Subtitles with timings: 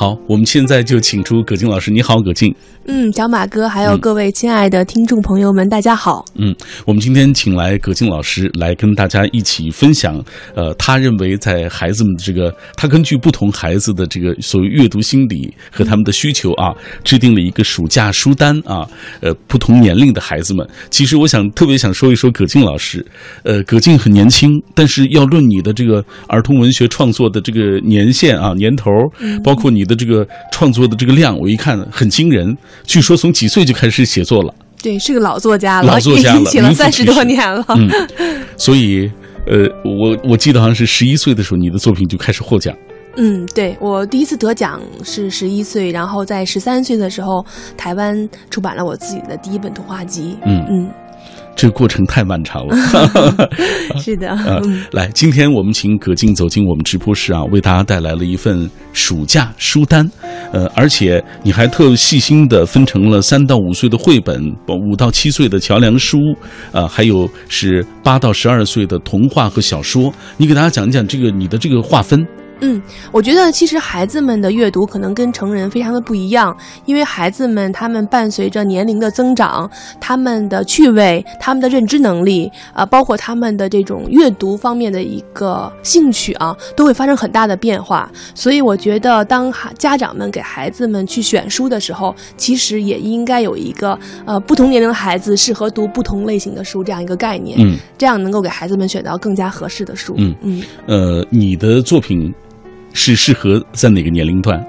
[0.00, 1.90] 好，我们现在就请出葛静老师。
[1.90, 2.54] 你好，葛静。
[2.86, 6.24] 嗯，小马哥，还有各位亲爱的听众朋友们，大家好。
[6.36, 6.54] 嗯，
[6.86, 10.24] 我们今天请来葛静老师来跟大家一起分享。
[10.54, 16.72] 呃，他认为在孩子们的这个，他根据不同孩子的这个所谓阅读心理和他们的需求啊，
[17.02, 18.88] 制定了一个暑假书单啊。
[19.20, 23.04] 呃，不同年龄的孩子们，其实我想特别想说一说葛静老师。
[23.42, 28.90] 呃，葛静很年轻，但是要论你的这个儿童文学创作的这个年限啊、年头，
[29.42, 32.56] 包括你的这个创作的这个量，我一看很惊人。
[32.84, 37.64] 据说从几岁就开始写作了，对，是个老作家了，老作家了，写了三十多年了。
[37.70, 37.90] 嗯，
[38.56, 39.10] 所以，
[39.46, 42.76] 呃，我我记得好像是十一岁的时候，你的作品就开始获奖。
[43.16, 47.44] 嗯，对我第一次得奖是十一岁，然后在十三岁的时候，
[47.76, 50.36] 台湾出版了我自己的第一本童话集。
[50.44, 50.88] 嗯嗯。
[51.58, 52.76] 这个过程太漫长了，
[54.00, 54.62] 是的。
[54.92, 60.08] 来，今天我们请葛静走进我们直播室啊，为大家带来了一份暑假书单。
[60.52, 66.18] 呃，而且你还特细心的分成了三到五岁的绘本，五到七岁的桥梁书，
[66.70, 70.14] 呃，还有是八到十二岁的童话和小说。
[70.36, 72.24] 你给大家讲一讲这个你的这个划分。
[72.60, 76.56] 嗯，我觉得其实孩子们的阅读可能跟成人非常的不一样，
[76.86, 79.70] 因为孩子们他们伴随着年龄的增长，
[80.00, 88.10] 他们的趣味、他们的认知能力啊，包括他们的这种阅读方面的一个兴趣啊，都会发生很大的变化。
[88.34, 100.14] 所以我觉得，当家长们给孩子们去选书的时候，其实也应该有一个呃不同年龄的孩子适合读不同类型的书这样一个概念，嗯，这样能够给孩子们选到更加合适的书。
[100.18, 102.34] 嗯嗯，呃，你的作品。
[102.92, 104.64] 是适合在哪个年龄段？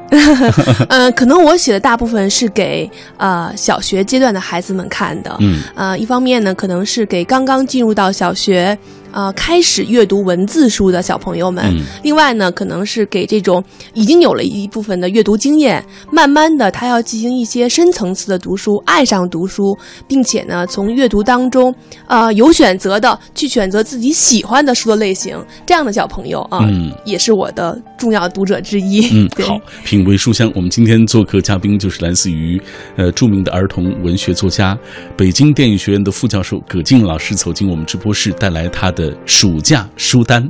[0.89, 5.35] 嗯， 可能我写的大部分是给呃小学阶段的孩子们看的。
[5.39, 8.77] 嗯，呃，一方面呢，可能是给刚刚进入到小学。
[9.11, 11.65] 呃，开始阅读文字书的小朋友们，
[12.03, 19.75] 另外呢，可能是给这种已经有了一部分的阅读经验，慢慢的他要进行一些深层次的读书，爱上读书，
[20.07, 21.73] 并且呢，从阅读当中，
[22.07, 26.59] 呃，有选择的去选择自己喜欢的书的类型，这样的小朋友啊，
[27.03, 29.09] 也是我的重要读者之一。
[29.11, 32.61] 嗯，好，品味书香，我们今天做客嘉宾就是来自于
[32.95, 34.77] 呃著名的儿童文学作家，
[35.17, 38.93] 北京电影学院的副教授葛静老师走进我们直播室，带来他。
[38.98, 40.45] 的的暑假书单。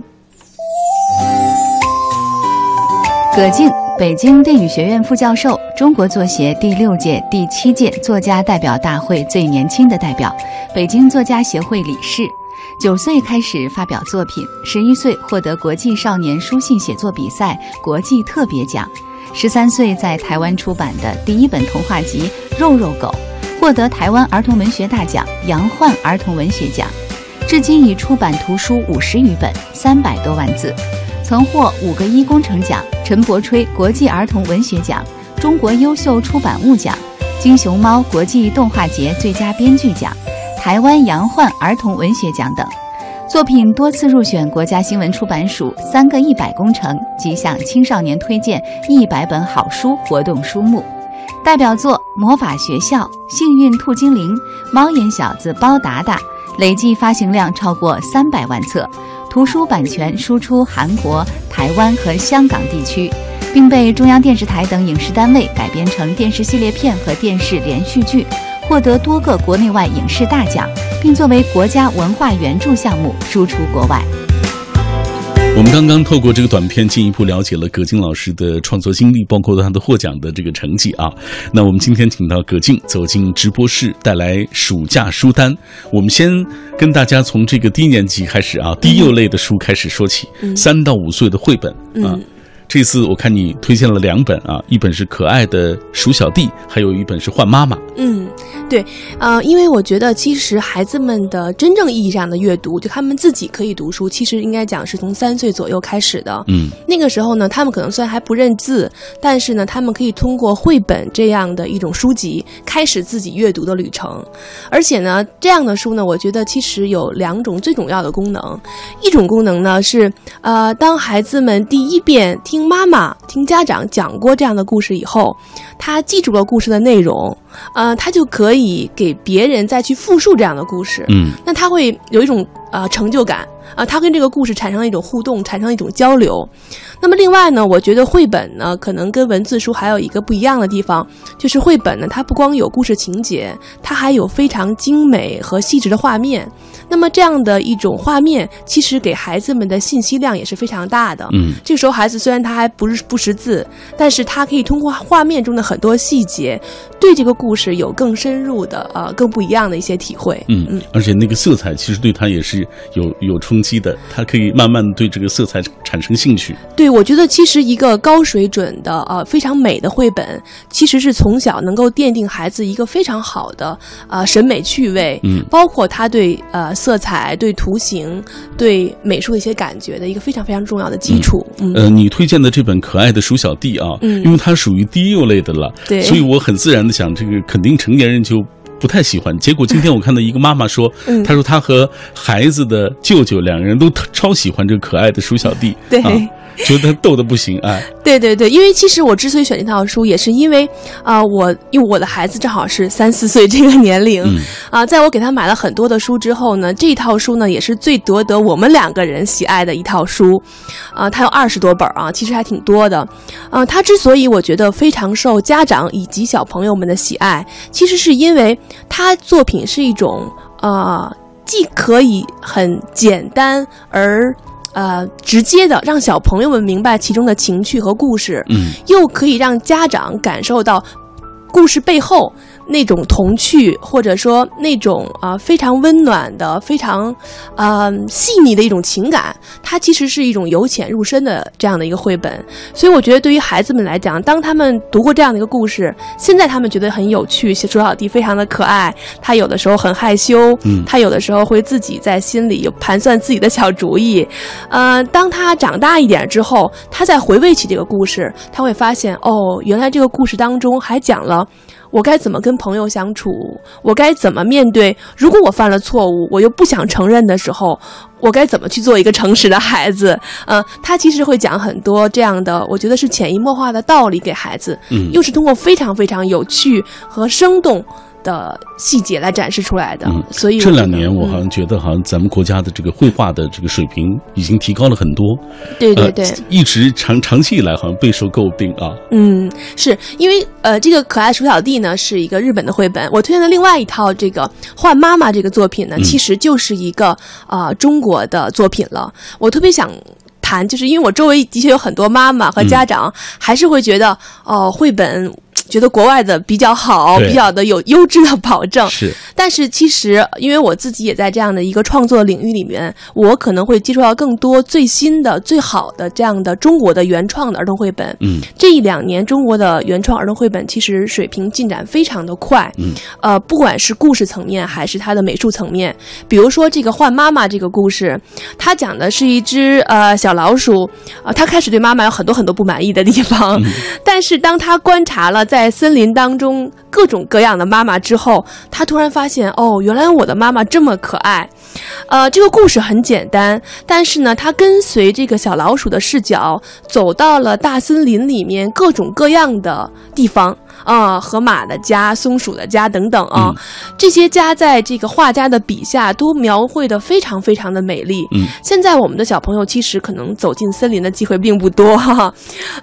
[3.36, 10.36] 葛静，北京电影学院副教授，中国作协第六届、第七届作家代表大会最年轻的代表，
[10.74, 12.24] 北京作家协会理事。
[12.82, 18.90] 九岁开始发表作品，十一岁获得国际少年书信写作比赛国际特别奖，
[19.31, 22.28] 十三岁在台湾出版的第一本童话集
[22.60, 23.14] 《肉肉狗》，
[23.62, 26.88] 获得台湾儿童文学大奖杨焕儿童文学奖。
[27.50, 30.72] 至今已出版图书五十余本，三百多万字，
[31.24, 35.04] 曾获五个一工程奖、陈伯吹国际儿童文学奖、
[35.38, 36.96] 中国优秀出版物奖、
[37.40, 40.16] 金熊猫国际动画节最佳编剧奖、
[40.60, 42.64] 台湾杨焕儿童文学奖等。
[43.28, 50.84] 作品多次入选国家新闻出版署“三个一百工程”及向青少年推荐一百本好书活动书目。
[51.44, 54.36] 代表作《魔法学校》《幸运兔精灵》
[54.72, 56.18] 《猫眼小子包达达》。
[56.58, 58.88] 累计发行量超过三百万册，
[59.30, 63.10] 图书版权输出韩国、台湾和香港地区，
[63.54, 68.28] 并被中央电视台等影视单位改编成电视系列片和电视连续剧，
[68.68, 70.68] 获得多个国内外影视大奖，
[71.02, 74.04] 并作为国家文化援助项目输出国外。
[75.59, 81.12] 我们刚刚透过这个短片进一步了解了葛静老师的创作经历，包括他的获奖的这个成绩啊。
[81.52, 85.53] 那我们今天请到葛静走进直播室，带来暑假书单。
[85.92, 86.31] 我们先
[86.78, 91.69] 跟大家从这个低年级开始啊，低幼类的书开始说起，三到五岁的绘本
[92.06, 92.18] 啊。
[92.69, 97.75] 这次我看你推荐了两本啊，一本是可爱的鼠小弟，还有一本是换妈妈。
[97.97, 98.30] 嗯，
[98.69, 98.85] 对，
[99.18, 106.44] 呃，因为我觉得其实孩子们的真正意义上的阅读，就他们自己可以读书，其实应该讲是从三岁左右开始的。
[106.47, 114.24] 嗯，那个时候呢，他们可能虽然还不认字，但是呢，他们可以通过绘本这样的一种书籍开始自己阅读的旅程。
[114.69, 118.62] 而且呢，这样的书呢，我觉得其实有两种最重要的功能，
[119.01, 122.59] 一种功能呢是，呃，当孩子们第一遍听。
[122.60, 125.34] 听妈妈、听家长讲过这样的故事以后，
[125.78, 127.36] 他记住了故事的内容，
[127.74, 131.06] 呃，他就可以给别人再去复述这样的故事。
[131.08, 136.48] 嗯，那他会有一种呃成就感，啊，他跟这个故事产生了一种互动，产生了一种交流。
[137.01, 141.06] 那么另外呢，我觉得绘本呢，可能跟文字书还有一个不一样的地方，
[141.38, 146.50] 就是绘本呢，它不光有故事情节，它还有非常精美和细致的画面。
[146.89, 151.27] 那么这样的一种画面，其实给孩子们的信息量也是非常大的。
[151.33, 153.65] 嗯，这个时候孩子虽然他还不是不识字，
[153.95, 156.60] 但是他可以通过画面中的很多细节，
[157.00, 160.44] 对这个故事有更深入的呃更不一样的一些体会。
[160.48, 166.56] 嗯嗯，而且那个色彩其实对他也是有有冲击的，他可以慢慢对这个色彩产生兴趣。
[166.76, 173.78] 对，我觉得其实一个高水准的呃非常美的绘本，其实是从小能够奠定孩子一个非常好的
[174.08, 178.24] 呃审美趣味，嗯，包括他对呃色彩、对图形、
[178.58, 181.46] 对美术的一些感觉的一个非常非常重要的基础。
[181.60, 188.44] 嗯，呃，你推荐的这本《可爱的鼠小弟》啊，嗯因为它属于低幼类的了，对所以我很自然的想，这个肯定成年人就。
[188.80, 191.24] 不太喜欢，结果今天我看到一个妈妈说， 嗯。
[191.24, 196.02] 她说她和孩子的舅舅两个人都超喜欢这个可爱的鼠小弟，对。
[196.02, 196.12] 啊，
[196.66, 200.68] 觉得逗得不行，哎，对对对，因为其实我之所以选这套书，也是因为
[201.04, 204.40] 啊、我因为我的孩子正好是三四岁这个年龄，嗯。
[204.70, 210.42] 啊，在我给他买了很多的书之后呢，这套书呢也是最夺得我们两个人喜爱的一套书，
[210.94, 213.08] 啊，它有二十多本啊，其实还挺多的，
[213.50, 218.58] 啊，它之所以我觉得非常受家长以及小朋友们的喜爱，其实是因为
[218.88, 220.30] 它作品是一种
[220.62, 221.12] 啊，
[221.46, 224.36] 既可以很简单而
[224.74, 228.71] 呃直接的让小朋友们明白其中的情趣和故事，嗯。
[228.88, 230.83] 又可以让家长感受到
[231.51, 232.31] 故事背后
[232.69, 237.13] 那种童趣，或者说那种啊、非常温暖的、非常
[237.56, 239.36] 啊、细腻的一种情感。
[239.62, 242.44] 它其实是一种由浅入深的这样的一个绘本。
[242.74, 254.27] 所以我觉得对于孩子们来讲，当他们读过这样的一个故事，现在他们觉得很有趣，鼠小弟非常的可爱，他有的时候很害羞，嗯他有的时候会自己在心里有盘算自己的小主意。
[254.69, 261.45] 呃，当他长大一点之后，他再回味起这个故事，他会发现哦，原来这个故事当中还讲了。
[261.91, 263.59] 我该怎么跟朋友相处？
[263.81, 264.95] 我该怎么面对？
[265.18, 267.80] 如果我犯了错误，我又不想承认的时候，
[268.19, 270.19] 我该怎么去做一个诚实的孩子？
[270.45, 277.83] 呃，他其实会讲很多这样的，我觉得是潜移默化的道理给孩子，嗯又是通过非常非常有趣和生动
[278.24, 280.07] 的细节来展示出来的。
[280.10, 285.38] 嗯所以这两年我好像嗯觉得，好像咱们国家的这个绘画的这个水平已经提高了很多。
[285.80, 288.94] 对对对，呃，一直长长期以来好像备受诟病啊。
[289.12, 294.44] 嗯，是因为呃，这个可爱鼠小弟呢是一个日本的绘本，我推荐的另外一套这个
[294.75, 297.10] 《换妈妈》这个作品呢，嗯其实就是一个
[297.48, 299.12] 啊、呃中国的作品了。
[299.39, 299.89] 我特别想。
[300.42, 305.31] 谈，就是因为我周围的确有很多妈妈和家长，还是会觉得哦，绘本
[305.69, 308.89] 觉得国外的比较好，比较的有优质的保证。
[308.89, 318.16] 是，但是其实，因为我自己也在这样的一个创作领域里面，我可能会接触到更多最新的、最好的这样的中国的原创的儿童绘本。
[318.21, 322.72] 嗯这一两年，中国的原创儿童绘本其实水平进展非常的快。
[322.77, 325.95] 嗯，呃，不管是故事层面还是它的美术层面，
[326.27, 328.19] 比如说这个换妈妈这个故事，
[328.57, 330.89] 它讲的是一只呃小老鼠，
[331.24, 333.62] 呃，它开始对妈妈有很多很多不满意的地方，
[334.06, 341.50] 但是当它观察了在在森林当中各种各样的妈妈之后，他突然发现，哦，原来我的妈妈这么可爱。
[342.08, 353.54] 呃，这个故事很简单，但是呢，他跟随这个小老鼠的视角，走到了大森林里面各种各样的地方啊、河马的家、松鼠的家等等啊，
[353.98, 358.26] 这些家在这个画家的笔下都描绘的非常非常的美丽。
[358.36, 362.34] 嗯，现在我们的小朋友其实可能走进森林的机会并不多，哈哈。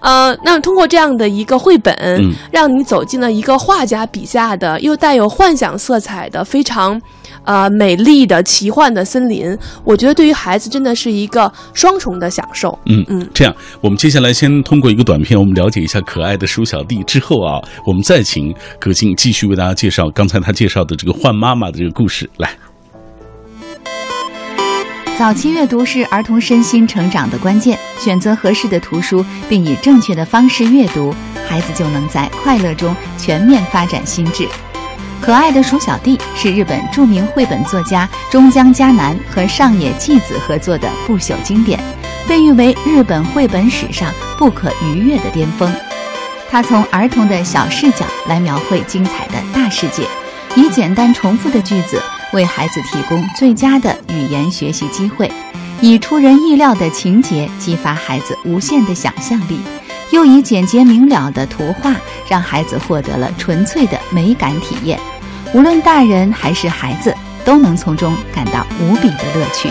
[0.01, 7.01] 呃，那通过这样的一个绘本，嗯让你走进了一个画家笔下的又带有幻想色彩的非常。
[7.45, 12.77] 呃，美丽的奇幻的森林，我觉得对于孩子真的是一个双重的享受。
[12.87, 17.03] 嗯嗯这样，我们接下来先通过一个短片，我们了解一下可爱的鼠小弟。
[17.05, 22.29] 之后啊，我们再请葛静继续为大家介绍刚才他介绍的这个换妈妈的这个故事。
[22.39, 22.51] 来，
[25.19, 31.15] 早期阅读是儿童身心成长的关键，选择合适的图书，并以正确的方式阅读，
[31.47, 34.47] 孩子就能在快乐中全面发展心智。
[35.27, 41.81] 可爱的鼠小弟是日本著名绘本作家中江嘉南和上野纪子合作的不朽经典，
[42.29, 45.69] 被誉为日本绘本史上不可逾越的巅峰。
[46.49, 50.05] 他从儿童的小视角来描绘精彩的大世界，
[50.55, 52.01] 以简单重复的句子
[52.33, 55.29] 为孩子提供最佳的语言学习机会，
[55.81, 59.59] 以出人意料的情节激发孩子无限的想象力，
[60.13, 61.97] 又以简洁明了的图画
[62.29, 64.97] 让孩子获得了纯粹的美感体验。
[65.57, 69.71] 无论大人还是孩子，都能从中感到无比的乐趣。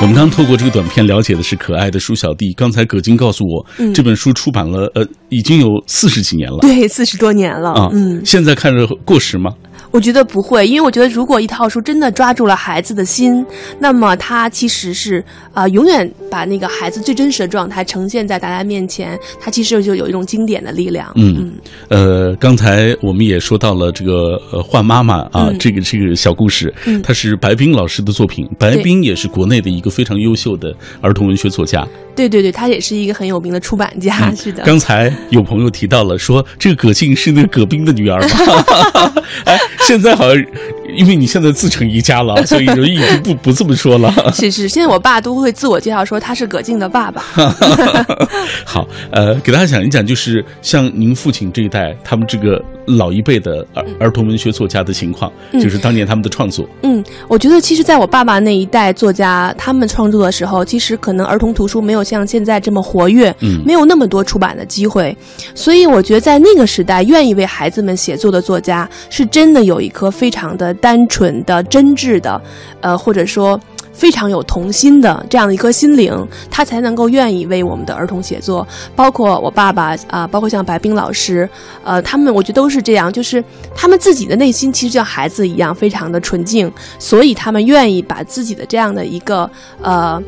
[0.00, 2.54] 我们刚透过这个短片了解的是可爱的鼠小弟。
[2.54, 6.56] 刚才葛晶告诉我，嗯这本书出版了，呃，已经有四十几年了。
[6.62, 7.72] 对，四十多年了。
[7.72, 9.52] 啊，嗯，现在看着过时吗？
[9.92, 13.44] 我觉得不会，因为我觉得如果一套书真的抓住了孩子的心，
[13.78, 15.22] 那么它其实是
[15.52, 21.12] 呃永远把那个孩子最真实的状态呈现在大家面前，它其实就有一种经典的力量。
[21.16, 21.52] 嗯
[21.88, 28.48] 呃，刚才我们也说到了这个呃换妈妈啊，嗯这个这个小故事，嗯它是白冰老师的作品。
[28.58, 31.86] 白冰也是国内的一个非常优秀的儿童文学作家。
[32.14, 34.62] 对对对，他也是一个很有名的出版家，嗯是的。
[34.64, 39.12] 刚才有朋友提到了，说这个葛静是那个葛冰的女儿吗？
[39.44, 40.44] 哎， 现在好像
[40.94, 44.12] 因为你现在自成一家了， 所以就一直不不这么说了。
[44.32, 47.22] 是是，现在我爸都会自我介绍说他是葛静的爸爸。
[48.64, 56.68] 好，呃，给大家讲一讲，就是像您父亲这一代，他们这个老一辈的儿儿童文学作家的情况，嗯就是当年他们的创作。
[56.82, 65.16] 嗯，我觉得其实在我爸爸那一代作家他们创作的时候，其实可能儿童图书没有像现在这么活跃，嗯没有那么多出版的机会，
[65.54, 72.40] 所以我觉得在那个时代，愿意为孩子们写作的作家，是真的有一颗非常的单纯的、真挚的，
[72.80, 73.60] 呃，或者说。
[74.02, 76.12] 非常有童心的这样的一颗心灵，
[76.50, 78.66] 他才能够愿意为我们的儿童写作。
[78.96, 81.48] 包括我爸爸啊、包括像白冰老师，
[81.84, 83.42] 呃，他们我觉得都是这样，就是
[83.76, 86.68] 他们自己的内心其实像孩子一样，非常的纯净，
[86.98, 89.48] 所以他们愿意把自己的这样的一个
[89.80, 90.20] 呃，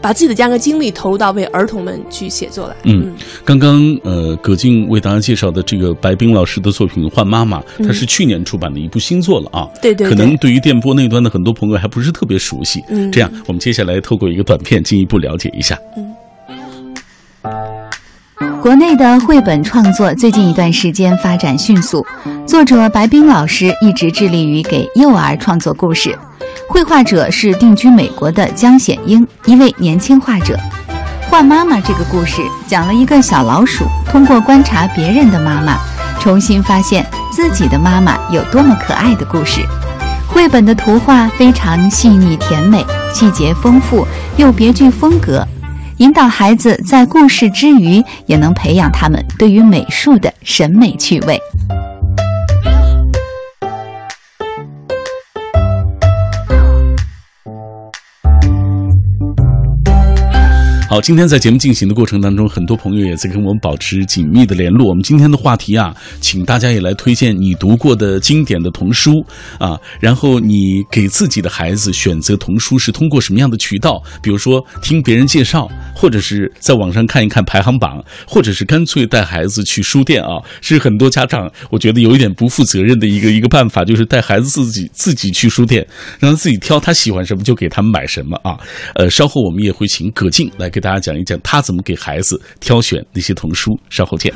[0.00, 2.76] 把自己的这样一个精力投入到为儿童们去写作来。
[2.84, 3.12] 嗯
[3.44, 9.68] 刚刚呃，葛静为大家介绍的这个白冰老师的作品《换妈妈》，嗯它是去年出版的一部新作了啊。
[9.82, 12.82] 对对对可能对于电波那端的很多朋友还不是特别熟悉。
[12.88, 15.78] 嗯这样，我们接下来透过一个短片进一步了解一下。
[15.96, 16.14] 嗯
[18.62, 22.04] 国内的绘本创作最近一段时间发展迅速，
[22.46, 26.14] 作者白冰老师一直致力于给幼儿创作故事，
[26.70, 30.56] 绘画者是定居美国的江显英，一位年轻画者。
[31.28, 35.76] 画妈妈这个故事讲了一个小老鼠通过观察别人的妈妈，
[36.20, 39.62] 重新发现自己的妈妈有多么可爱的故事。
[40.28, 45.44] 绘本的图画非常细腻甜美，细节丰富又别具风格，
[45.96, 51.36] 引导孩子在故事之余，也能培养他们对于美术的审美趣味。
[60.90, 64.88] 好，今天在节目进行的过程当中，很多朋友也在跟我们保持紧密的联络。
[64.88, 69.24] 我们今天的话题啊，请大家也来推荐你读过的经典的童书
[69.60, 74.02] 啊，然后你给自己的孩子选择童书是通过什么样的渠道？
[74.20, 85.86] 比如说听别人介绍，或者是在网上看一看排行榜，或者是干脆带孩子去书店啊，是很多家长我觉得有一点不负责任的一个 一个办法，就是带孩子自己自己去书店，
[86.18, 88.58] 让他自己挑他喜欢什么就给他们买什么啊。
[88.96, 93.78] 呃，稍后我们也会请葛静来给给大家讲一讲他怎么给孩子挑选那些童书。
[93.90, 94.32] 稍后见。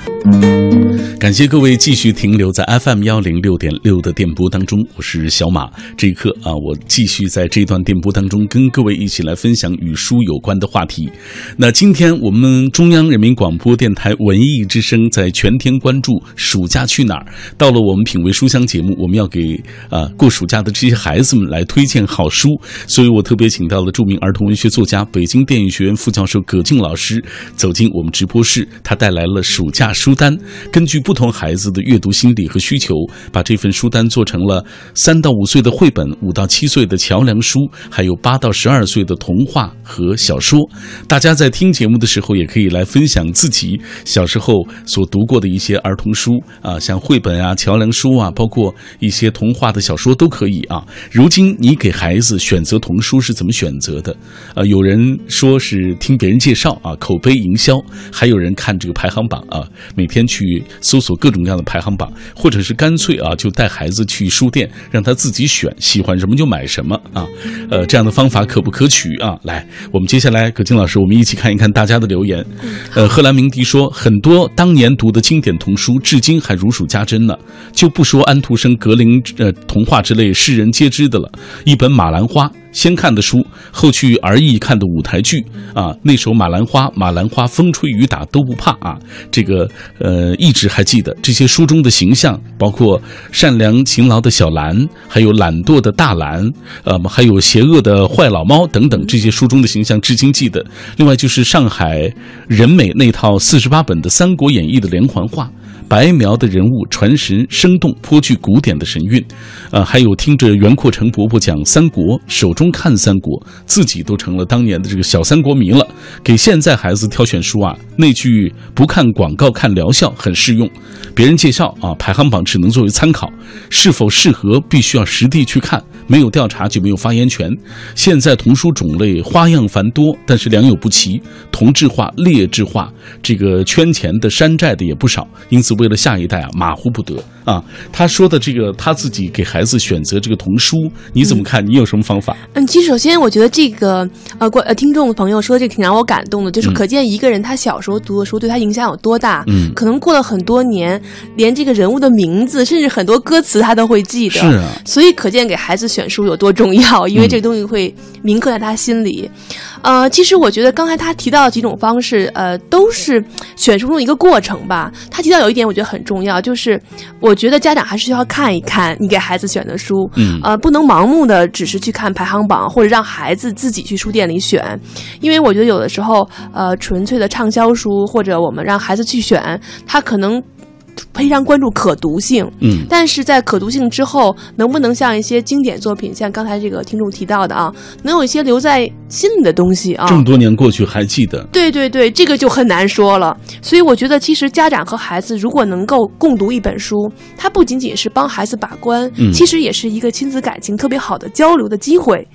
[1.18, 5.70] 感谢各位继续停留在 FM 幺零六点六的电波当中，我是小马。
[5.96, 11.08] 这一刻啊，我继续在这段电波当中跟各位一起来分享与书有关的话题。
[11.56, 19.40] 那今天我们中央人民广播电台文艺之声在全天关注暑假去哪儿，到了我们品味书香节目，我们要给
[19.88, 22.50] 啊过暑假的这些孩子们来推荐好书，
[22.86, 27.22] 所以我特别请到了著名儿童文学作家、北京电影学院副教授葛静老师
[27.56, 30.36] 走进我们直播室，他带来了暑假书单，
[30.72, 32.94] 根据不同孩子的阅读心理和需求，
[33.32, 34.64] 把这份书单做成了
[34.94, 37.60] 三到五岁的绘本，五到七岁的桥梁书，
[37.90, 40.60] 还有八到十二岁的童话和小说。
[41.06, 50.84] 大家在听节目的时候，也可以来分享自己小时候所读过的一些儿童书啊，像绘本啊、桥梁书啊，包括一些童话的小说都可以啊。
[51.10, 54.16] 如今你给孩子选择童书是怎么选择的？
[54.54, 57.76] 呃，有人说是听别人介绍啊，口碑营销；
[58.10, 67.26] 还有人看这个排行榜啊，每天去搜索各种各样的排行榜，或者是干脆啊，就带孩子去书店，让他自己选，喜欢什么就买什么啊。
[67.70, 69.38] 呃，这样的方法可不可取啊？
[69.42, 72.42] 来，我们接下来葛静老师，我们一起看一看大家的留言。
[72.94, 77.36] 呃，贺兰鸣笛说，很多当年读的经典童书，至今还如数家珍呢。
[77.72, 81.30] 就不说安徒生、格林呃童话之类世人皆知的了，
[81.66, 82.48] 一本《马兰花》。
[82.74, 88.98] 先看的书，后去儿艺看的舞台剧啊，那首《马兰花》，马兰花风吹雨打都不怕啊。
[89.30, 89.66] 这个
[89.98, 93.00] 呃，一直还记得这些书中的形象，包括
[93.32, 96.46] 善良勤劳的小兰，还有懒惰的大兰，
[96.82, 100.62] 呃，还有邪恶的坏老猫等等，这些书中的形象至今记得。
[100.96, 102.12] 另外就是上海
[102.48, 105.48] 人美那套四十八本的《三国演义》的连环画。
[105.88, 109.24] 白描的人物传神生动，颇具古典的神韵。
[109.70, 115.86] 呃，还有听着袁阔成伯伯讲三国，手中看三国，自己都成了当年的这个小三国迷了。
[116.22, 120.68] 给现在孩子挑选书啊，那句不看广告看疗效很适用。
[121.14, 123.30] 别人介绍啊，排行榜只能作为参考，
[123.70, 125.82] 是否适合必须要实地去看。
[126.06, 127.50] 没有调查就没有发言权。
[127.94, 135.26] 现在童书种类花样繁多，但是良莠不齐，同质化、劣质化，这个圈钱的、山寨的也不少。
[135.48, 137.14] 因此，为了下一代啊，马虎不得
[137.44, 137.62] 啊。
[137.92, 141.64] 他说的这个他自己给孩子选择这个童书，你怎么看？
[141.66, 142.36] 你有什么方法？
[142.54, 149.44] 嗯，其实首先我觉得这个呃，观呃听众朋友说这个挺让我感动的，就是可见一个人他小时候读的书对他影响有多大。
[149.46, 151.00] 嗯，可能过了很多年，
[151.36, 154.40] 连这个人物的名字，甚至很多歌词他都会记得。
[154.40, 159.30] 是啊，所以可见给孩子选书有多重要，因为这个东西会铭刻在他心里。
[159.82, 163.22] 呃，其实我觉得刚才他提到的几种方式，呃，都是
[163.54, 164.90] 选书中的一个过程吧。
[165.10, 166.80] 他提到有一点我觉得很重要，就是
[167.20, 174.78] 我觉得家长还是需要看一看你给孩子选的书，嗯呃，不能盲目的只是去看排行榜，或者让孩子自己去书店里选，
[175.20, 180.42] 因为我觉得有的时候，呃，纯粹的畅销书或者我们让孩子去选，他可能。
[181.14, 190.06] 非常关注可读性，嗯但是在可读性之后，能不能像一些经典作品，像刚才这个听众提到的啊，能有一些留在心里的东西啊？
[190.08, 191.42] 这么多年过去还记得？
[191.52, 193.36] 对对对，这个就很难说了。
[193.62, 202.26] 所以我觉得，其实家长和孩子如果能够共读一本书，它不仅仅是帮孩子把关，嗯其实也是一个亲子感情特别好的交流的机会。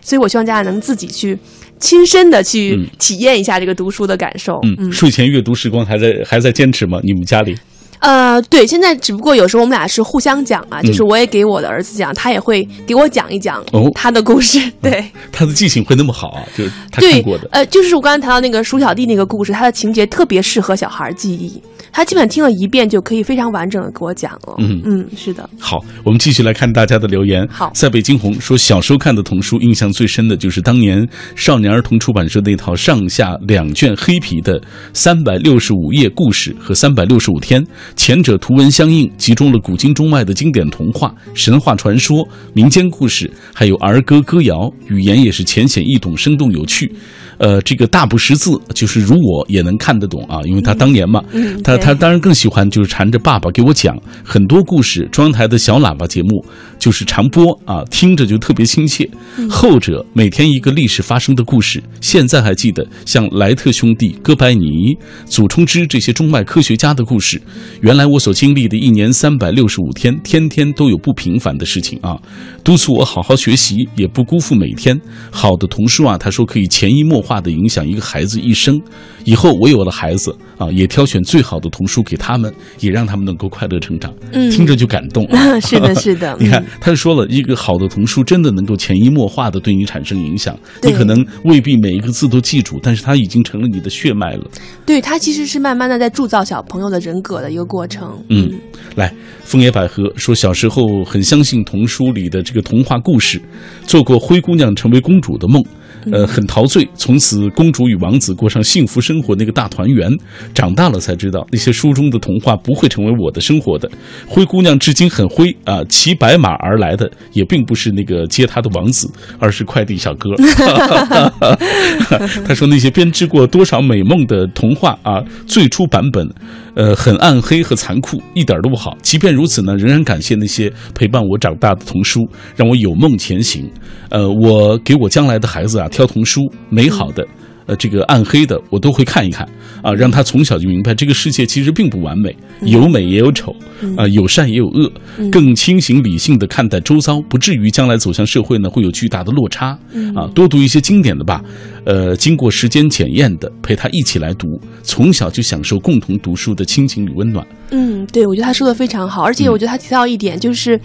[0.00, 1.36] 所以我希望家长能自己去
[1.80, 4.54] 亲身的去嗯体验一下这个读书的感受。
[4.78, 7.00] 嗯，睡前阅读时光还在还在坚持吗？
[7.02, 7.56] 你们家里？
[8.00, 14.60] 呃，对，现在只不过有时候我们俩是互相讲啊，就是嗯我也给我的儿子讲，他也会给我讲一讲哦他的故事。
[14.80, 16.42] 对，他的记性会那么好啊？
[16.56, 17.48] 就是他对看过的，。
[17.52, 21.60] 呃，就是我刚才谈到那个鼠小弟那个故事，他的情节特别适合小孩记忆，
[21.92, 24.54] 他基本听了一遍就可以非常完整的给我讲了。
[24.58, 27.46] 嗯嗯，是的，好，我们继续来看大家的留言。
[27.50, 34.60] 好塞北惊鸿说，小时候看的童书，印象最深的就是当年少年儿童出版社那套上下两卷黑皮的
[34.92, 37.64] 三百六十五页故事和三百六十五天，
[37.96, 46.92] 前者图文相应，集中了古今中外的经典童话、神话传说、民间故事，还有儿歌歌谣，语言也是浅显易懂、生动有趣。
[47.38, 51.22] 呃，这个大不识字，就是如我也能看得懂啊，因为他当年嘛，
[51.62, 55.08] 他他当然更喜欢就是缠着爸爸给我讲很多故事。
[55.12, 56.44] 中央台的小喇叭节目
[56.78, 59.08] 就是长播啊，听着就特别亲切。
[59.48, 67.40] 后者每天一个历史发生的故事，现在还记得像莱特兄弟、哥白尼、祖冲之这些中外科学家的故事。
[67.80, 72.16] 原来我所经历的一年三百六十五天，天天都有不平凡的事情啊，
[72.62, 74.98] 督促我好好学习，也不辜负每天。
[75.30, 78.80] 好的童书啊，他说可以潜移默化的影响一个孩子一生。
[79.24, 84.12] 以后我有了孩子啊，也挑选最好的童书给他们，也让他们能够快乐成长。
[84.32, 85.60] 嗯听着就感动啊。
[85.60, 86.36] 是的，是的。
[86.40, 90.58] 你看嗯，他就说了一个好的童书，真的能够潜移默化的对你产生影响。
[90.82, 94.44] 你可能未必每一个字都记住，但是它已经成了你的血脉了。
[94.86, 98.18] 对它其实是慢慢的在铸造小朋友的人格的一个过程。
[98.28, 98.50] 嗯，
[98.96, 103.40] 来，枫叶百合说，小时候很相信童书里的这个童话故事，
[103.86, 105.64] 做过灰姑娘成为公主的梦。
[106.12, 110.10] 呃，很陶醉，从此公主与王子过上幸福生活那个大团圆。
[110.54, 113.90] 长大了才知道，那些书中的童话不会成为我的生活的。
[114.26, 120.30] 灰姑娘至今很灰啊，骑白马而来的也并不是那个接她的王子，而是快递小哥。
[122.46, 126.28] 他说那些编织过多少美梦的童话啊，最初版本，
[126.78, 128.96] 呃，很暗黑和残酷，一点都不好。
[129.02, 133.68] 即便如此呢，仍然感谢那些陪伴我长大的童书，让我有梦前行。
[134.10, 137.26] 呃，我给我将来的孩子啊挑童书，美好的。
[137.68, 139.46] 呃，这个暗黑的我都会看一看
[139.82, 143.54] 啊，让他从小就明白这个世界其实并不完美，有美也有丑，
[143.94, 144.90] 啊，有善也有恶，
[145.30, 149.78] 更清醒理性的看待周遭，不至于将来走向社会呢会有巨大的落差
[150.16, 150.26] 啊。
[150.34, 151.44] 多读一些经典的吧，
[151.84, 157.46] 呃，经过时间检验的，陪他一起来读，从小就享受共同读书的亲情与温暖。
[157.70, 160.80] 嗯，对，我觉得他说的非常好，而且嗯我觉得他提到一点就是，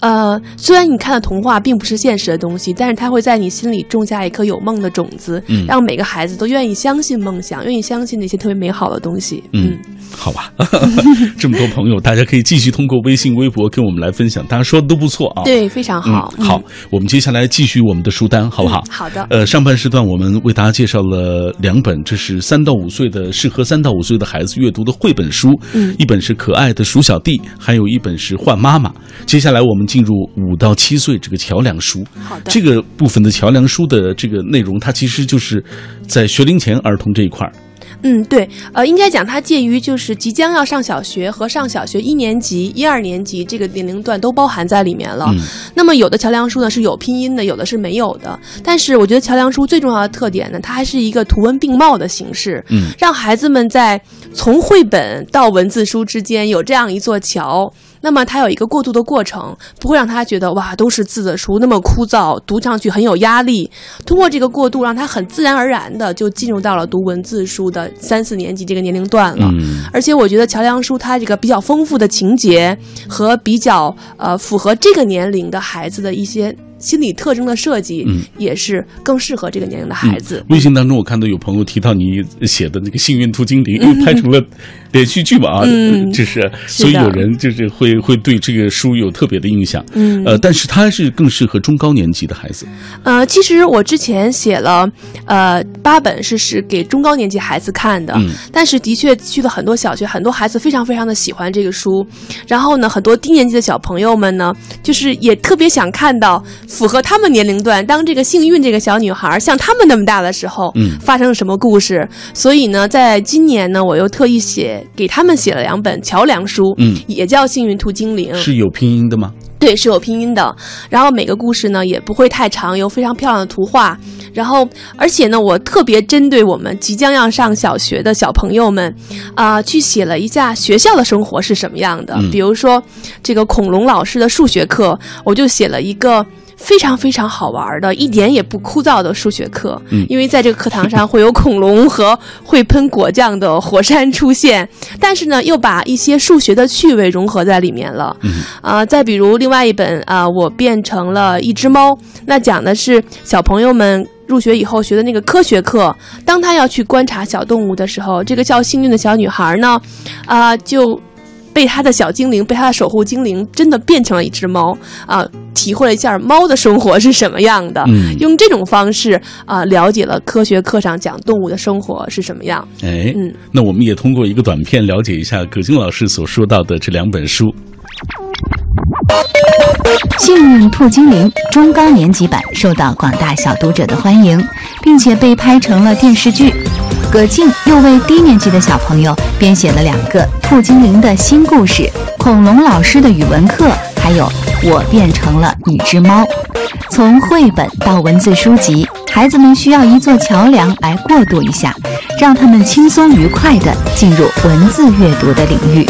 [0.00, 9.42] 呃，虽然你看的童话并不是现实的东西，但是它会在你心里种下一颗有梦的种子，嗯让每个孩子都愿意相信梦想，愿意相信那些特别美好的东西。
[9.52, 9.76] 嗯，
[10.10, 10.52] 好吧，
[11.38, 15.42] 这么多朋友，大家可以继续通过微信、微博跟我们来分享，大家说的都不错啊。
[15.44, 16.32] 对，非常好。
[16.38, 18.82] 嗯，好，我们接下来继续我们的书单，好不好？
[18.88, 28.92] 嗯好的呃，上半时段我们为大家介绍了两本，这是三到五岁的适合三到五岁的孩子阅读的绘本书，嗯一本是可爱的鼠小弟，还有一本是换妈妈。
[29.26, 32.06] 接下来我们进入五到七岁这个桥梁书。
[32.22, 35.62] 好的这个部分的桥梁书的这个内容，它其实就是
[36.06, 37.52] 在学龄前儿童这一块儿。
[38.02, 45.26] 嗯，对，呃，应该讲它介于就是即将要上小学和上小学一年级、一二年级这个年龄段都包含在里面了。
[45.28, 45.38] 嗯
[45.74, 48.38] 那么有的桥梁书呢是有拼音的，有的是没有的。
[48.62, 54.00] 但是我觉得桥梁书最重要的特点呢，它还是一个图文并茂的形式，嗯，让孩子们在
[54.34, 57.72] 从绘本到文字书之间有这样一座桥。
[58.02, 63.70] 那么他有一个过渡的过程，不会让他觉得哇都是字的书那么枯燥，读上去很有压力。
[64.04, 69.48] 通过这个过渡，让他很自然而然的就进入到了读文字书的三四年级这个年龄段了。
[69.52, 72.76] 嗯而且我觉得桥梁书它这个比较丰富的情节
[73.08, 80.44] 和比较呃符合这个年龄的孩子的一些心理特征的设计，嗯也是更适合这个年龄的孩子。
[80.50, 84.42] 微信当中，我看到有朋友提到你写的那个《幸运兔精灵》又拍成了
[84.90, 89.82] 连续剧嘛啊，嗯就是所以有人就是会会对这个书有特别的印象。
[89.94, 92.66] 嗯呃，但是它是更适合中高年级的孩子。
[93.04, 94.86] 呃，其实我之前写了
[95.26, 102.04] 呃八本是是给中高年级孩子看的，嗯但是的确去了很多小学，很多孩子非常非常的喜欢这个书。
[102.48, 106.42] 然后呢，很多低年级的小朋友们呢，就是也特别想看到
[106.72, 112.08] 符合他们年龄段，当这个幸运这个小女孩像他们那么大的时候，嗯发生了什么故事。
[112.32, 119.32] 所以呢，在今年呢，我又特意写给他们写了两本桥梁书，嗯也叫《幸运兔精灵》，是有拼音的吗？
[119.58, 120.56] 对，是有拼音的。
[120.88, 123.96] 然后每个故事呢也不会太长，有非常漂亮的图画。
[124.32, 128.92] 然后，而且呢，我特别针对我们即将要上小学的小朋友们，
[129.34, 132.14] 啊、去写了一下学校的生活是什么样的。
[132.16, 132.82] 嗯比如说，
[133.22, 136.24] 这个恐龙老师的数学课，我就写了一个。
[136.62, 139.80] 非常非常好玩的，一点也不枯燥的数学课。
[139.90, 144.68] 嗯因为在这个课堂上会有恐龙和会喷果酱的火山出现，
[145.00, 148.16] 但是呢，又把一些数学的趣味融合在里面了。
[148.22, 155.94] 嗯啊、再比如另外一本啊、我变成了一只猫，那讲的是小朋友们入学以后学的那个科学课。
[156.24, 159.80] 当他要去观察小动物的时候，这个叫幸运的小女孩呢，
[160.26, 161.00] 啊、就
[161.52, 167.84] 被他的小精灵，被他的守护精灵，真的变成了一只猫啊、体会了一下猫的生活是什么样的。
[167.88, 172.66] 嗯用这种方式啊、了解了科学课上讲动物的生活是什么样。
[172.82, 177.54] 哎，嗯那我们也通过一个短片了解一下葛静老师所说到的这两本书。
[180.24, 184.42] 《幸运兔精灵》中高年级版受到广大小读者的欢迎，
[184.82, 186.52] 并且被拍成了电视剧。
[187.12, 193.68] 葛静又为低年级的小朋友编写了两个兔精灵的新故事：恐龙老师的语文课，
[194.02, 194.26] 还有
[194.64, 196.24] 我变成了一只猫。
[196.88, 201.76] 从绘本到文字书籍，孩子们需要一座桥梁来过渡一下，
[202.18, 205.86] 让他们轻松愉快地进入文字阅读的领域。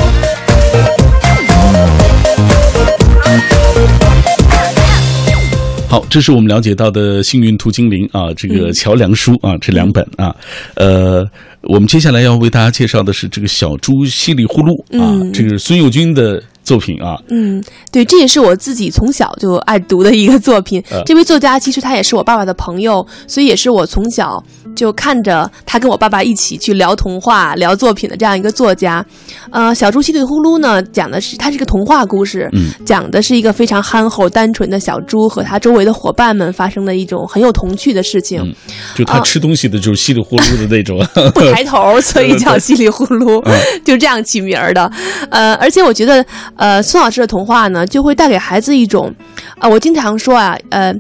[5.93, 8.73] 好，这是我们了解到的《幸运兔精灵》啊，这个嗯。
[8.73, 10.35] 桥梁书啊，这两本啊，
[10.77, 11.23] 呃，
[11.61, 15.31] 我们接下来要为大家介绍的是这个小猪唏哩呼噜啊，嗯。
[15.35, 20.83] 这个是孙幼军的作品啊，嗯，对，这也是我自己从小就爱读的一个作品。
[20.91, 24.43] 呃这位作家其实他也是我爸爸的朋友，所以也是我从小
[24.75, 29.05] 就看着他跟我爸爸一起去聊童话、聊作品的这样一个作家。
[29.51, 38.41] 呃，小猪稀里呼噜呢，讲的是它是一个童话故事，嗯讲的是一个非常憨厚、单纯的小猪和他周围的伙伴们发生的一种很有童趣的事情。
[38.41, 38.55] 嗯
[38.95, 40.99] 就他吃东西的就是稀里呼噜的那种，
[41.35, 43.43] 不抬头，所以叫 稀里呼噜，
[43.85, 44.91] 就这样起名儿的。
[45.31, 46.25] 呃，而且我觉得，
[46.57, 49.13] 呃，孙老师的童话呢，就会带给孩子一种，
[49.59, 50.95] 啊、我经常说啊，呃。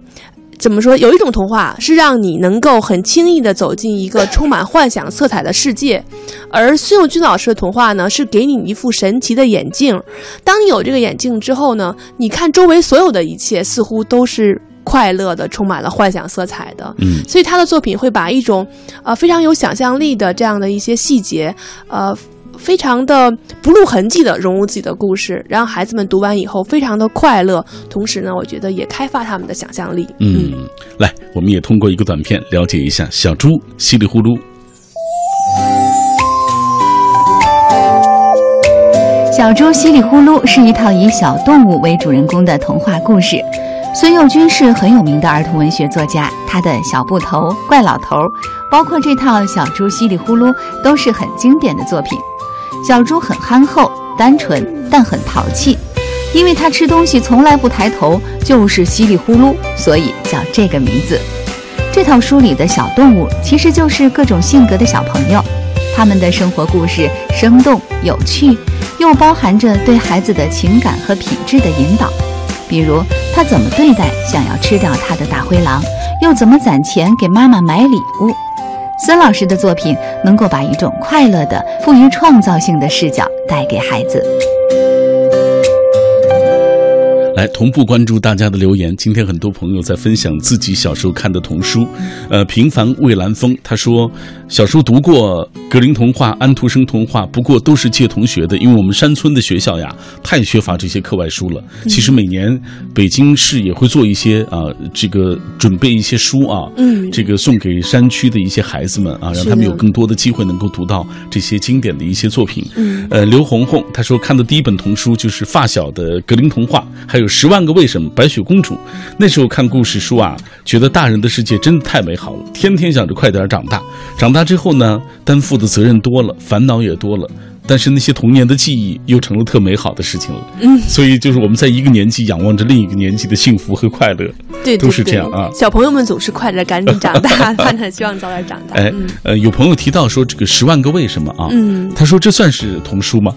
[0.59, 0.97] 怎么说？
[0.97, 6.01] 有一种童话是让你能够很轻易地走进一个充满幻想色彩的世界，
[6.53, 10.01] 而孙幼军老师的童话呢，是给你一副神奇的眼镜。
[10.45, 16.95] 当你有这个眼镜之后呢，你看周围所有的一切似乎都是快乐的，充满了幻想色彩的。
[16.99, 18.65] 嗯所以他的作品会把一种
[19.03, 21.53] 呃非常有想象力的这样的一些细节，
[21.89, 22.17] 呃。
[22.59, 23.31] 非常的
[23.63, 30.07] 不露痕迹的融入自己的故事，让孩子们读完以后非常的快乐，同时呢，我觉得也开发他们的想象力。
[30.21, 30.53] 嗯，
[30.99, 34.39] 来，我们也通过一个短片了解一下小猪稀里呼噜。
[39.37, 43.37] 小猪稀里呼噜是一套以小动物为主人公的童话故事。
[43.95, 48.17] 孙幼军是很有名的儿童文学作家，他的《小布头》《怪老头》，
[48.71, 50.51] 包括这套《小猪稀里呼噜》，
[50.83, 52.19] 都是很经典的作品。
[52.87, 55.79] 小猪很憨厚、单纯，但很淘气，
[56.35, 61.19] 因为它吃东西从来不抬头，就是稀里呼噜，所以叫这个名字。
[61.93, 65.45] 这套书里的小动物其实就是各种性格的小朋友，
[65.95, 68.57] 他们的生活故事生动有趣，
[68.99, 72.11] 又包含着对孩子的情感和品质的引导。
[72.69, 73.03] 比如，
[73.35, 75.83] 他怎么对待想要吃掉他的大灰狼，
[76.23, 78.33] 又怎么攒钱给妈妈买礼物。
[79.05, 84.25] 孙老师的作品能够把一种快乐的、富于创造性的视角带给孩子。
[87.37, 88.95] 来同步关注大家的留言。
[88.97, 91.87] 今天很多朋友在分享自己小时候看的童书。
[92.29, 94.11] 呃，平凡蔚蓝风他说，
[94.49, 101.63] 小时候读过格林童话、安徒生童话，不过都是借同学的，因为我们山村的学校呀太缺乏这些课外书了。
[101.85, 102.61] 其实每年
[102.95, 104.61] 北京市也会做一些啊，
[104.93, 112.65] 这个准备一些书啊，嗯这个送给山区的一些孩子们啊，让他们有更多的机会能够读到这些经典的一些作品。
[112.77, 118.77] 嗯呃，刘红红他说看的第一本童书就是发小的格林童话，还有《十万个为什么》白雪公主。
[119.19, 123.83] 那时候看故事书啊，觉得大人的世界真的太美好了，天天想着快点长大。
[124.19, 127.29] 长大之后呢，担负的责任多了，烦恼也多了。
[127.65, 134.17] 但是那些童年的记忆又成了特美好的事情了，嗯，所以就是我们在一个年纪仰望着另一个年纪的幸福和快乐，
[134.65, 138.75] 对，对都是这样啊小朋友们总是快着赶紧长大， 盼着希望早点长大。
[138.83, 143.33] 哎嗯，呃，有朋友提到说这个《十万个为什么》啊，嗯他说这算是童书吗？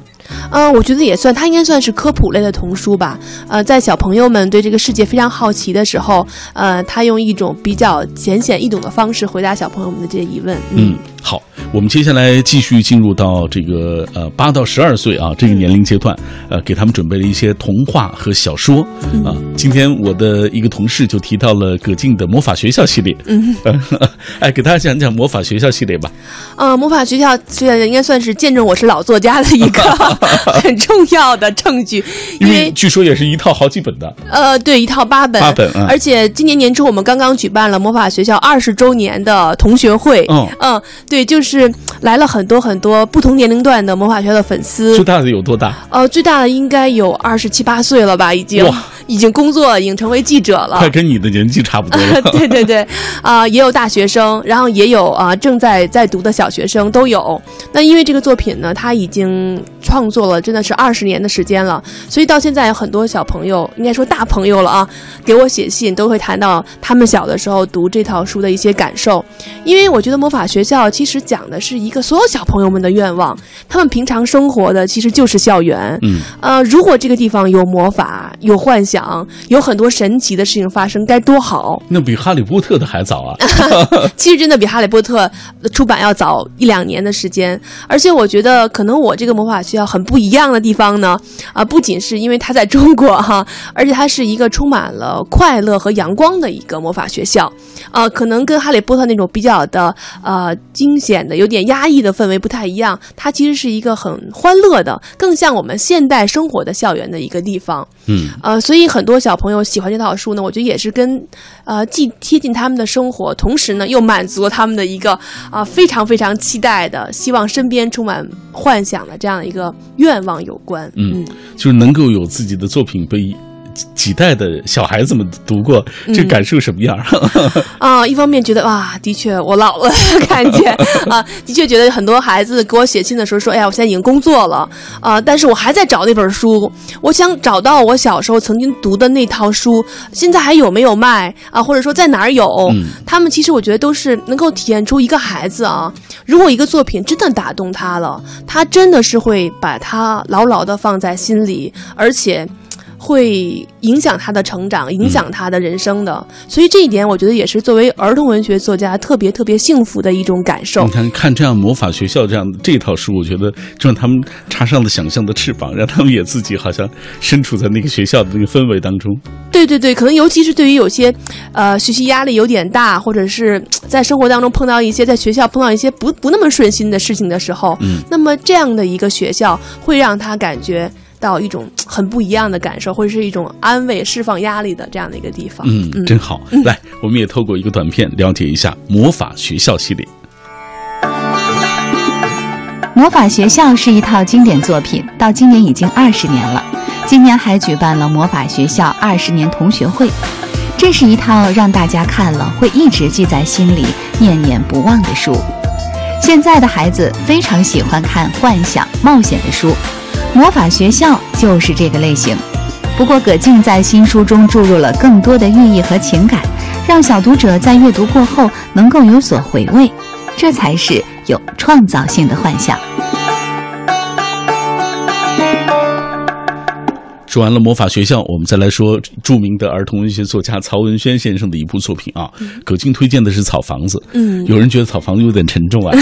[0.51, 3.17] 呃，我觉得也算，它应该算是科普类的童书吧。
[3.47, 10.57] 呃，在小朋友们对这个世界非常好奇的时候，呃，他用一种比较浅显易懂的方式回答小朋友们的这些疑问。
[10.71, 16.15] 嗯，好，我们接下来继续进入到这个呃八到十二岁啊这个年龄阶段，
[16.49, 18.81] 呃，给他们准备了一些童话和小说
[19.23, 19.35] 啊。
[19.55, 23.55] 今天我的一个同事就提到了葛静的魔法学校系列，嗯，
[24.39, 26.11] 哎，给大家讲讲魔法学校系列吧。
[26.55, 29.81] 呃，魔法学校现在应该算是见证我是老作家的一个
[30.63, 32.04] 很重要的证据，
[32.39, 35.86] 因为据说也是一套好几本的，呃，对，一套八本，八本嗯。
[35.88, 44.95] 而且今年年初我们刚刚举办了魔法学校二十周年的同学会，嗯嗯，对，就是来了很多很多不同年龄段的魔法学校的粉丝。
[44.95, 45.73] 最，大的有多大？
[45.89, 50.89] 呃，最大的应该有二十七八岁了吧，已经哇，已经工作，已经成为记者了快。
[50.89, 52.21] 跟你的年纪差不多了。
[52.31, 52.87] 对对对，
[53.21, 57.41] 啊、也有大学生，然后也有啊、正在在读的小学生都有。
[57.71, 64.89] 那因为这个作品呢，他已经创作了真的是二十年的时间了，所以到现在有很多小朋友，应该说大朋友了啊，
[65.23, 69.23] 给我写信都会谈到他们小的时候读这套书的一些感受。
[69.63, 73.37] 因为我觉得魔法学校其实讲的是一个所有小朋友们的愿望，
[73.67, 75.97] 他们平常生活的其实就是校园。
[76.01, 78.94] 嗯，呃，如果这个地方有魔法、有幻想、
[79.49, 81.81] 有很多神奇的事情发生，该多好！
[81.89, 83.36] 那比哈利波特的还早啊。
[84.17, 85.25] 其实真的比《哈利波特》
[85.75, 91.19] 出版要早一两年的时间，而且我觉得可能我这个魔法学校很不一样的地方呢，
[91.51, 97.51] 啊、不仅是因为它在中国哈， 而且它是一个充满了快乐和阳光的一个魔法学校，
[97.91, 107.85] 呃，可能跟《哈利波特》那种比较的呃惊险的、有点压抑的氛围不太一样，它其实是一个很欢乐的，更像我们现代生活的校园的一个地方。
[108.07, 111.21] 嗯，呃，所以很多小朋友喜欢这套书呢，我觉得也是跟
[111.65, 120.91] 呃既贴近他们的生活，同时呢又满足了他们的一个啊、非常非常期待的，希望身边充满幻想的这样的一个愿望有关。
[120.95, 121.25] 嗯
[121.56, 123.17] 就是能够有自己的作品被
[123.75, 126.97] 几几代的小孩子们读过，这感受什么样？
[127.77, 129.91] 啊，一方面觉得哇，的确我老了，
[130.27, 130.69] 感觉
[131.11, 134.67] 啊，的确觉得很多孩子给我写信的时候说，哎呀，我现在已经工作了
[135.01, 139.83] 啊，但是我还在找那本书，我想找到我小时候曾经读的那套书，
[140.13, 141.61] 现在还有没有卖啊？
[141.61, 142.45] 或者说在哪儿有？
[142.71, 145.91] 嗯他们其实我觉得都是能够体现出一个孩子啊，
[146.25, 152.47] 如果一个作品真的打动他了，他真的是会把它牢牢的放在心里，而且。
[153.05, 160.91] 会影响他的成长，影响他的人生的，所以这一点我觉得也是作为儿童文学作家特别特别幸福的一种感受你。
[160.91, 166.89] 看看这样魔法学校这样这套书，我觉得就让他们插上了想象的翅膀，让他们也自己好像
[167.21, 169.15] 身处在那个学校的那个氛围当中。
[169.51, 171.13] 对对对，可能尤其是对于有些，
[171.53, 180.91] 呃，学习压力有点大，或者是在生活当中碰到一些在学校碰到一些不不那么顺心的事情的时候，嗯，那么这样的一个学校会让他感觉
[181.25, 185.65] 到一种很不一样的感受，或者是一种安慰、释放压力的这样的一个地方。
[185.67, 186.39] 嗯，真好。
[186.63, 190.07] 来，我们也透过一个短片了解一下魔法学校系列。
[192.93, 196.63] 魔法学校是一套经典作品，到今年已经二十年了。
[197.07, 200.07] 今年还举办了魔法学校二十年同学会，
[200.77, 203.88] 这是一套让大家看了会一直记在心里、
[204.19, 205.35] 念念不忘的书。
[206.21, 209.73] 现在的孩子非常喜欢看幻想、冒险的书，
[210.35, 212.35] 魔法学校就是这个类型。
[212.97, 216.41] 不过，葛静在新书中注入了更多的寓意和情感，
[216.85, 219.89] 让小读者在阅读过后能够有所回味，
[220.35, 222.77] 这才是有创造性的幻想。
[227.35, 232.31] 说完了魔法学校，我们再来说著名的儿童文学作家曹文轩先生的一部作品啊。
[232.63, 235.93] 葛静推荐的是《草房子》，嗯有人觉得《草房子》有点沉重啊。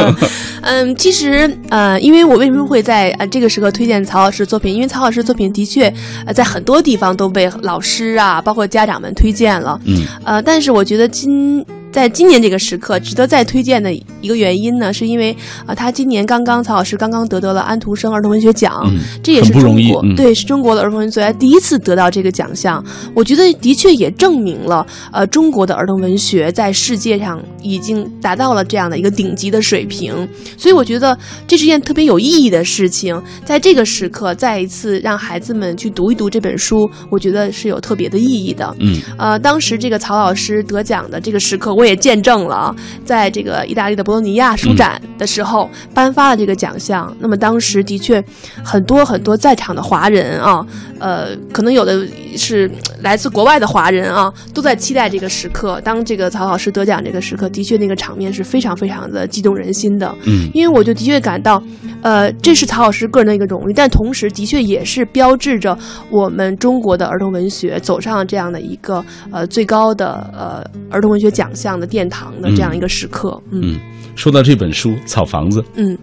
[0.64, 4.74] 嗯，其实呃，因为我为什么会在呃这个时刻推荐曹老师作品？
[4.74, 5.92] 因为曹老师作品的确
[6.24, 9.78] 呃在很多地方都被老师啊，包括家长们推荐了。
[9.84, 11.62] 嗯，呃，但是我觉得今
[11.92, 22.84] 在今年这个时刻，值得再推荐的一个原因呢，是因为啊、呃他今年刚刚曹老师刚刚得得了安徒生儿童文学奖，嗯这也是中很不容易嗯国对是中国的儿童文学第一次得到这个奖项。
[23.14, 33.20] 我觉得的确也证明了呃中国的儿童文学在世界上已经达到了这样的一个顶级的水平，所以我觉得这是件特别有意义的事情。
[33.44, 38.74] 在这个时刻，再一次让孩子们去读一读这本书，我觉得是有特别的意义的。
[38.78, 47.10] 嗯呃，当时这个曹老师得奖的这个时刻，我也见证了啊，在这个意大利的博洛尼亚书展的时候，颁发了这个奖项。
[47.20, 48.22] 那么当时的确
[48.62, 50.64] 很多很多在场的华人啊，
[50.98, 52.70] 呃，可能有的是
[53.02, 55.80] 来自国外的华人啊，都在期待这个时刻。
[55.82, 60.14] 当这个曹老师得奖这个时刻，的确那个场面是非常非常的激动人心的。
[60.26, 61.62] 嗯因为我就的确感到，
[62.02, 65.76] 呃，这是曹老师个人的一个荣誉，但同时的确也是标志着
[66.10, 73.40] 我们中国的儿童文学走上了这样的一个呃最高的呃儿童文学奖项的殿堂的这样一个时刻。
[73.50, 73.80] 嗯嗯，
[74.16, 75.96] 说到这本书《草房子》，嗯，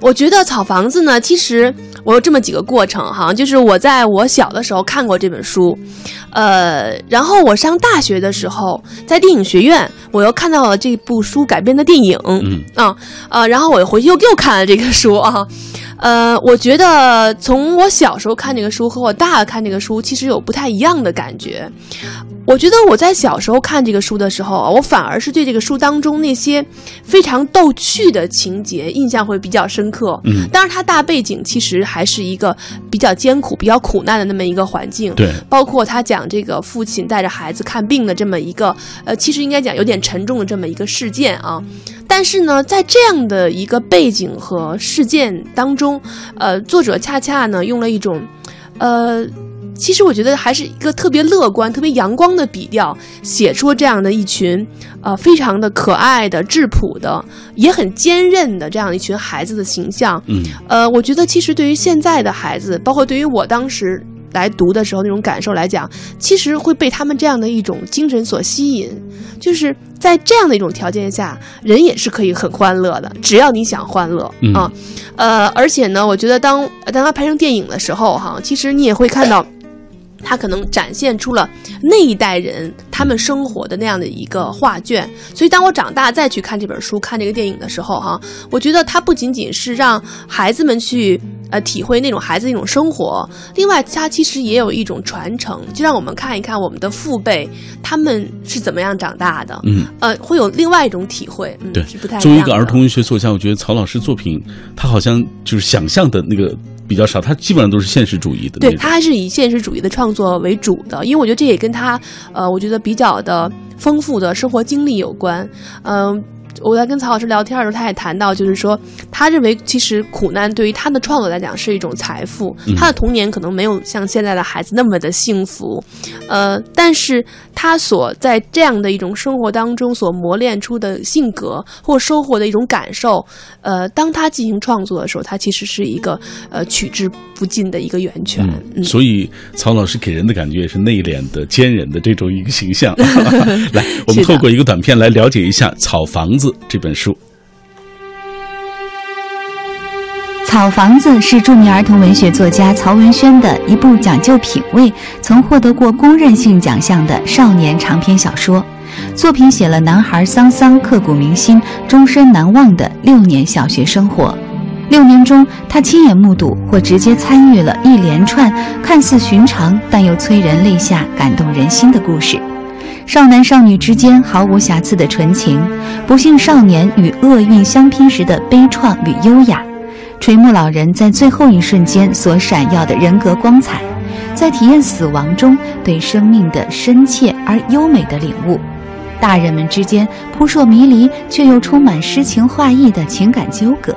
[0.00, 1.72] 我觉得《草房子》呢，其实
[2.04, 5.76] 我有这么几个过程哈，就是我在我小的时候看过这本书，
[6.36, 12.62] 呃，然后我上大学的时候，在电影学院，我又看到了这部书改编的电影，嗯。
[12.74, 12.94] 啊
[13.30, 15.46] 呃，然后我又回去又又看了这个书啊，
[15.98, 21.70] 呃，我觉得从我小时候看这个书和我大了看这个书，其实有不太一样的感觉。
[22.46, 26.64] 我觉得我在小时候看这个书的时候啊，我反而是对这个书当中那些
[27.02, 30.20] 非常逗趣的情节印象会比较深刻。
[30.24, 32.56] 嗯，当然它大背景其实还是一个
[32.88, 35.12] 比较艰苦、比较苦难的那么一个环境。
[35.14, 41.60] 对，包括他讲这个父亲带着孩子看病的这么一个，呃，其实应该讲有点沉重的这么一个事件啊。
[42.16, 46.00] 但是呢，在这样的一个背景和事件当中，
[46.38, 48.22] 呃，作者恰恰呢用了一种，
[48.78, 49.26] 呃。
[49.74, 54.66] 其实我觉得还是一个特别乐观、特别阳光的笔调，写出这样的一群，
[55.02, 57.22] 呃，非常的可爱的、质朴的，
[57.56, 60.22] 也很坚韧的这样一群孩子的形象。
[60.28, 64.02] 嗯呃，我觉得其实对于现在的孩子，包括对于我当时
[64.32, 68.90] 来读的时候那种感受来讲，其实会被他们这样的一种精神所吸引，
[69.40, 74.70] 就是在这样的一种条件下，人也是可以很欢乐的，只要你想欢乐、嗯啊。
[75.16, 79.44] 呃，而且呢，我觉得当当他拍成电影的时候，哈，其实你也会看到。
[80.26, 81.48] 他可能展现出了
[81.80, 97.48] 那一代人他们生活的那样的一个画卷，所以当我长大再去看这本书、看这个电影的时候，哈，我觉得它不仅仅是让孩子们去呃体会那种孩子那种生活，另外它其实也有一种传承，就让我们看一看我们的父辈
[97.82, 101.84] 他们是怎么样长大的，嗯，呃，会有另外一种体会，嗯，对。
[101.86, 102.18] 是不太。
[102.18, 104.42] 作为一个儿童文学作家，我觉得曹老师作品，
[104.74, 106.52] 他好像就是想象的那个
[106.86, 108.58] 比较少，他基本上都是现实主义的。
[108.60, 112.00] 对他还是以现实主义的创作为主的，因为我觉得这也跟他
[112.32, 115.48] 呃，我觉得比较的丰富的生活经历有关。
[115.82, 116.22] 嗯、
[116.62, 118.78] 我在跟曹老师聊天的时候，他也谈到，就是说，
[119.10, 122.54] 他认为其实苦难对于他的创作来讲是一种财富。
[122.66, 125.82] 嗯他的童年可能没有像现在的孩子那么的幸福，
[126.28, 133.24] 呃，但是他所在这样的一种生活当中所磨练出的性格或收获的一种感受，
[133.62, 138.46] 呃，当他进行创作的时候，他其实是一个呃取之不尽的一个源泉。
[138.74, 142.94] 嗯，所以曹老师给人的感觉也是内敛的、坚韧的这种一个形象。
[143.72, 147.16] 来，我们透过一个短片来了解一下《草房子》这本书。
[150.48, 158.64] 《草房子》是著名儿童文学作家曹文轩的一部讲究品味、曾获得过公认性奖项的少年长篇小说。
[159.14, 164.36] 作品写了男孩桑桑刻骨铭心、终身难忘的六年小学生活。
[164.88, 168.50] 六年中，他亲眼目睹或直接参与了一连串
[168.82, 172.40] 看似寻常但又催人泪下、感动人心的故事。
[173.06, 175.62] 少男少女之间毫无瑕疵的纯情，
[176.08, 179.64] 不幸少年与厄运相拼时的悲怆与优雅，
[180.18, 183.80] 垂暮老人在最后一瞬间所闪耀的人格光彩，
[184.34, 188.58] 在体验死亡中对生命的深切而优美的领悟，
[189.20, 193.96] 大人们之间扑朔迷离却又充满诗情画意的情感纠葛，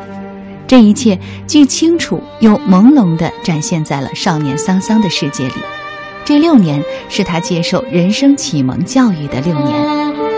[0.67, 1.17] 这一切
[1.47, 5.55] 既清楚又朦胧地展现在了少年桑桑的世界里。
[6.29, 10.28] 这六年是他接受人生启蒙教育的六年。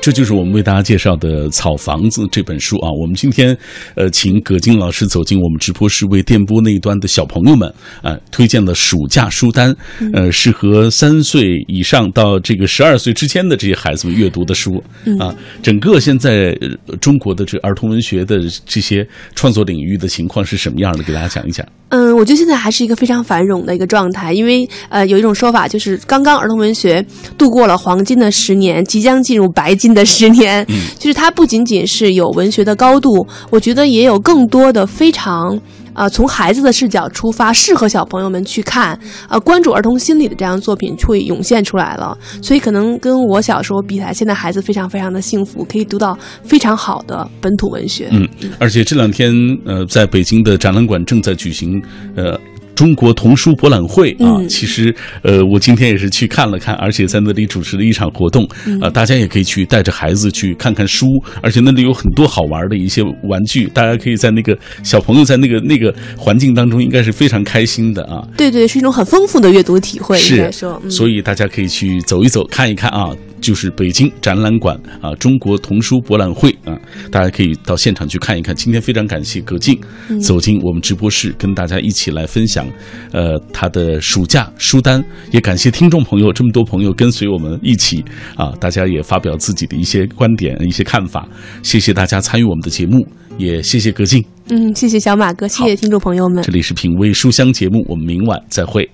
[0.00, 2.88] 这就是我们为大家介绍的《草房子》这本书啊。
[2.90, 3.56] 我们今天
[3.94, 7.68] 呃，请葛静老师走进我们直播室，为电波那一端的小朋友们
[8.00, 9.74] 啊推荐了暑假书单，
[10.14, 14.82] 呃，适合三岁以上到这个十二岁之间的这些孩子们阅读的书
[15.18, 15.34] 啊。
[15.62, 16.56] 整个现在
[17.00, 21.02] 中国的这儿童文学的这些创作领域的情况是什么样的？
[21.02, 21.66] 给大家讲一讲。
[21.90, 27.04] 嗯，我觉得现在还是一个非常繁荣的一个状态，因为呃，有一种说法就是刚刚儿童文学
[27.36, 30.64] 度过了黄金的十年，即将进入白金的十年。
[30.68, 35.58] 嗯，就是它不仅仅是有文学的高度，我觉得也有更多的非常
[35.94, 42.16] 呃从孩子的视角出发，适合小朋友们去看，呃，关注儿童心理的这样作品会涌现出来了。
[42.42, 48.08] 所以可能跟我小时候比起来，现在孩子非常非常的幸福，可以读到非常好的本土文学。
[48.12, 48.28] 嗯，
[48.58, 49.32] 而且这两天
[49.64, 51.82] 呃，在北京的展览馆正在举行
[52.16, 52.38] 呃。
[52.78, 58.48] 中国童书博览会啊，其实呃，我今天也是去看了看，而且在那里主持了一场活动
[58.80, 61.08] 啊，大家也可以去带着孩子去看看书，
[61.42, 68.22] 而且那里有很多好玩的一些玩具，大家可以在那个小朋友在那个那个环境当中，应该是非常开心的啊。
[68.36, 73.10] 对对，是一种很丰富的阅读体会，是说，所以大家可以去走一走，看一看啊。
[73.40, 76.78] 就是北京展览馆啊，中国童书博览会啊，
[77.10, 78.54] 大家可以到现场去看一看。
[78.54, 79.78] 今天非常感谢葛静
[80.20, 82.66] 走进我们直播室，跟大家一起来分享，
[83.12, 85.02] 呃，他的暑假书单。
[85.30, 88.04] 也感谢听众朋友这么多朋友跟随我们一起
[88.36, 91.28] 啊，大家也发表自己的一些观点、一些看法。
[91.62, 94.24] 谢谢大家参与我们的节目，也谢谢葛静。
[94.50, 96.42] 嗯，谢谢小马哥，谢谢听众朋友们。
[96.42, 98.88] 这里是品味书香节目，我们明晚再会。